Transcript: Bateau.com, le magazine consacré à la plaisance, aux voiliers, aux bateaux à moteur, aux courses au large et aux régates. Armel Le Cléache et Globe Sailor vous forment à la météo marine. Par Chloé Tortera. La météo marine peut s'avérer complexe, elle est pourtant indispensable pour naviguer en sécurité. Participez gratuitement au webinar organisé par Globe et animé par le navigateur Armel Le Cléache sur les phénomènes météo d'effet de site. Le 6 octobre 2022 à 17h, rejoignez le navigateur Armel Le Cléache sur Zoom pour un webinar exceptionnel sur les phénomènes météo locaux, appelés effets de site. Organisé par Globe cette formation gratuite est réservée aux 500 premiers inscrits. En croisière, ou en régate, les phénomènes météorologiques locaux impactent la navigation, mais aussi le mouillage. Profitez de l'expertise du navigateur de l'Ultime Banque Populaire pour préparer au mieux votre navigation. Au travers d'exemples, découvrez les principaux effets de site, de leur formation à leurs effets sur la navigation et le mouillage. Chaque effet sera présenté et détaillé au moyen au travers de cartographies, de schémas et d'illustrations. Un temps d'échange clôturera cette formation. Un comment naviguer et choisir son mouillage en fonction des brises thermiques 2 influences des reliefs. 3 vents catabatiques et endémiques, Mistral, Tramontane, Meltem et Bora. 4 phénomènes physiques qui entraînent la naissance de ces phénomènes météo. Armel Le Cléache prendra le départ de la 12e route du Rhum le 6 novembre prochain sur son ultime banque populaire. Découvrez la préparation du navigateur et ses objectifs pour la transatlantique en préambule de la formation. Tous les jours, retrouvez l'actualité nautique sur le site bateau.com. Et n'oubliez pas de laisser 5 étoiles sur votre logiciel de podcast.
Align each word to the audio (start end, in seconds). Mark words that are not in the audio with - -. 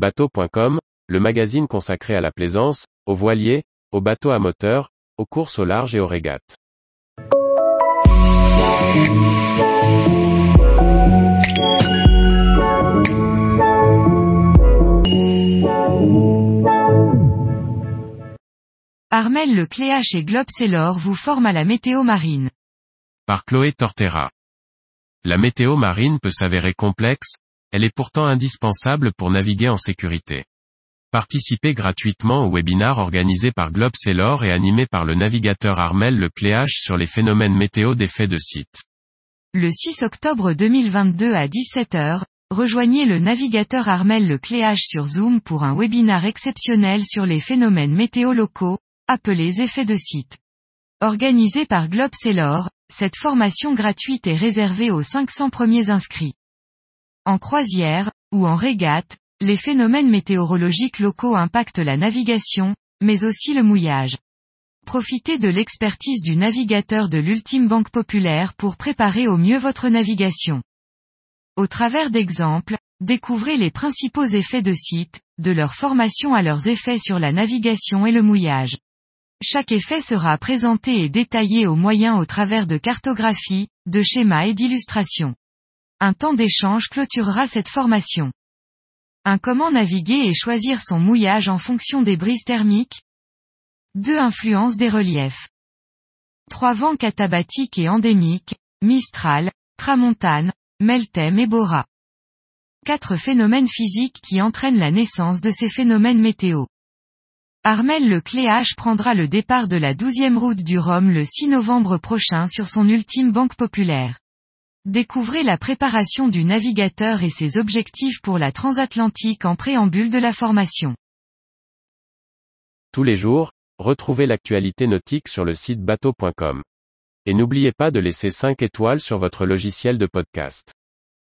Bateau.com, 0.00 0.80
le 1.08 1.20
magazine 1.20 1.68
consacré 1.68 2.14
à 2.14 2.22
la 2.22 2.30
plaisance, 2.30 2.86
aux 3.04 3.14
voiliers, 3.14 3.64
aux 3.92 4.00
bateaux 4.00 4.30
à 4.30 4.38
moteur, 4.38 4.88
aux 5.18 5.26
courses 5.26 5.58
au 5.58 5.66
large 5.66 5.94
et 5.94 6.00
aux 6.00 6.06
régates. 6.06 6.56
Armel 19.10 19.54
Le 19.54 19.66
Cléache 19.66 20.14
et 20.14 20.24
Globe 20.24 20.46
Sailor 20.48 20.96
vous 20.96 21.14
forment 21.14 21.44
à 21.44 21.52
la 21.52 21.66
météo 21.66 22.04
marine. 22.04 22.48
Par 23.26 23.44
Chloé 23.44 23.72
Tortera. 23.72 24.30
La 25.24 25.36
météo 25.36 25.76
marine 25.76 26.18
peut 26.20 26.30
s'avérer 26.30 26.72
complexe, 26.72 27.34
elle 27.72 27.84
est 27.84 27.94
pourtant 27.94 28.26
indispensable 28.26 29.12
pour 29.12 29.30
naviguer 29.30 29.68
en 29.68 29.76
sécurité. 29.76 30.44
Participez 31.12 31.74
gratuitement 31.74 32.46
au 32.46 32.54
webinar 32.54 32.98
organisé 32.98 33.50
par 33.50 33.72
Globe 33.72 33.92
et 34.06 34.50
animé 34.50 34.86
par 34.86 35.04
le 35.04 35.16
navigateur 35.16 35.80
Armel 35.80 36.16
Le 36.16 36.28
Cléache 36.28 36.80
sur 36.80 36.96
les 36.96 37.06
phénomènes 37.06 37.56
météo 37.56 37.96
d'effet 37.96 38.28
de 38.28 38.38
site. 38.38 38.84
Le 39.52 39.70
6 39.70 40.04
octobre 40.04 40.52
2022 40.52 41.34
à 41.34 41.48
17h, 41.48 42.22
rejoignez 42.52 43.06
le 43.06 43.18
navigateur 43.18 43.88
Armel 43.88 44.28
Le 44.28 44.38
Cléache 44.38 44.84
sur 44.84 45.06
Zoom 45.06 45.40
pour 45.40 45.64
un 45.64 45.74
webinar 45.74 46.24
exceptionnel 46.26 47.02
sur 47.04 47.26
les 47.26 47.40
phénomènes 47.40 47.94
météo 47.94 48.32
locaux, 48.32 48.78
appelés 49.08 49.60
effets 49.60 49.84
de 49.84 49.96
site. 49.96 50.38
Organisé 51.00 51.66
par 51.66 51.88
Globe 51.88 52.12
cette 52.92 53.16
formation 53.16 53.74
gratuite 53.74 54.28
est 54.28 54.36
réservée 54.36 54.92
aux 54.92 55.02
500 55.02 55.50
premiers 55.50 55.90
inscrits. 55.90 56.34
En 57.26 57.38
croisière, 57.38 58.10
ou 58.32 58.46
en 58.46 58.54
régate, 58.54 59.18
les 59.40 59.56
phénomènes 59.56 60.10
météorologiques 60.10 60.98
locaux 60.98 61.36
impactent 61.36 61.78
la 61.78 61.96
navigation, 61.96 62.74
mais 63.02 63.24
aussi 63.24 63.52
le 63.52 63.62
mouillage. 63.62 64.16
Profitez 64.86 65.38
de 65.38 65.48
l'expertise 65.48 66.22
du 66.22 66.34
navigateur 66.34 67.08
de 67.08 67.18
l'Ultime 67.18 67.68
Banque 67.68 67.90
Populaire 67.90 68.54
pour 68.54 68.76
préparer 68.76 69.28
au 69.28 69.36
mieux 69.36 69.58
votre 69.58 69.88
navigation. 69.88 70.62
Au 71.56 71.66
travers 71.66 72.10
d'exemples, 72.10 72.78
découvrez 73.00 73.56
les 73.56 73.70
principaux 73.70 74.24
effets 74.24 74.62
de 74.62 74.72
site, 74.72 75.20
de 75.38 75.50
leur 75.50 75.74
formation 75.74 76.34
à 76.34 76.42
leurs 76.42 76.68
effets 76.68 76.98
sur 76.98 77.18
la 77.18 77.32
navigation 77.32 78.06
et 78.06 78.12
le 78.12 78.22
mouillage. 78.22 78.78
Chaque 79.42 79.72
effet 79.72 80.00
sera 80.00 80.36
présenté 80.38 81.02
et 81.02 81.08
détaillé 81.08 81.66
au 81.66 81.76
moyen 81.76 82.16
au 82.16 82.24
travers 82.24 82.66
de 82.66 82.76
cartographies, 82.76 83.68
de 83.86 84.02
schémas 84.02 84.46
et 84.46 84.54
d'illustrations. 84.54 85.34
Un 86.02 86.14
temps 86.14 86.32
d'échange 86.32 86.88
clôturera 86.88 87.46
cette 87.46 87.68
formation. 87.68 88.32
Un 89.26 89.36
comment 89.36 89.70
naviguer 89.70 90.28
et 90.28 90.32
choisir 90.32 90.82
son 90.82 90.98
mouillage 90.98 91.50
en 91.50 91.58
fonction 91.58 92.00
des 92.00 92.16
brises 92.16 92.44
thermiques 92.44 93.02
2 93.96 94.16
influences 94.16 94.78
des 94.78 94.88
reliefs. 94.88 95.50
3 96.50 96.72
vents 96.72 96.96
catabatiques 96.96 97.76
et 97.76 97.90
endémiques, 97.90 98.54
Mistral, 98.82 99.52
Tramontane, 99.76 100.54
Meltem 100.80 101.38
et 101.38 101.46
Bora. 101.46 101.84
4 102.86 103.16
phénomènes 103.16 103.68
physiques 103.68 104.22
qui 104.22 104.40
entraînent 104.40 104.78
la 104.78 104.90
naissance 104.90 105.42
de 105.42 105.50
ces 105.50 105.68
phénomènes 105.68 106.22
météo. 106.22 106.64
Armel 107.62 108.08
Le 108.08 108.22
Cléache 108.22 108.74
prendra 108.74 109.12
le 109.12 109.28
départ 109.28 109.68
de 109.68 109.76
la 109.76 109.92
12e 109.92 110.38
route 110.38 110.62
du 110.62 110.78
Rhum 110.78 111.10
le 111.10 111.26
6 111.26 111.48
novembre 111.48 111.98
prochain 111.98 112.46
sur 112.46 112.68
son 112.68 112.88
ultime 112.88 113.32
banque 113.32 113.54
populaire. 113.54 114.18
Découvrez 114.86 115.42
la 115.42 115.58
préparation 115.58 116.28
du 116.28 116.42
navigateur 116.42 117.22
et 117.22 117.28
ses 117.28 117.58
objectifs 117.58 118.22
pour 118.22 118.38
la 118.38 118.50
transatlantique 118.50 119.44
en 119.44 119.54
préambule 119.54 120.08
de 120.08 120.18
la 120.18 120.32
formation. 120.32 120.96
Tous 122.90 123.02
les 123.02 123.18
jours, 123.18 123.52
retrouvez 123.78 124.26
l'actualité 124.26 124.86
nautique 124.86 125.28
sur 125.28 125.44
le 125.44 125.54
site 125.54 125.82
bateau.com. 125.82 126.62
Et 127.26 127.34
n'oubliez 127.34 127.72
pas 127.72 127.90
de 127.90 128.00
laisser 128.00 128.30
5 128.30 128.62
étoiles 128.62 129.00
sur 129.00 129.18
votre 129.18 129.44
logiciel 129.44 129.98
de 129.98 130.06
podcast. 130.06 130.72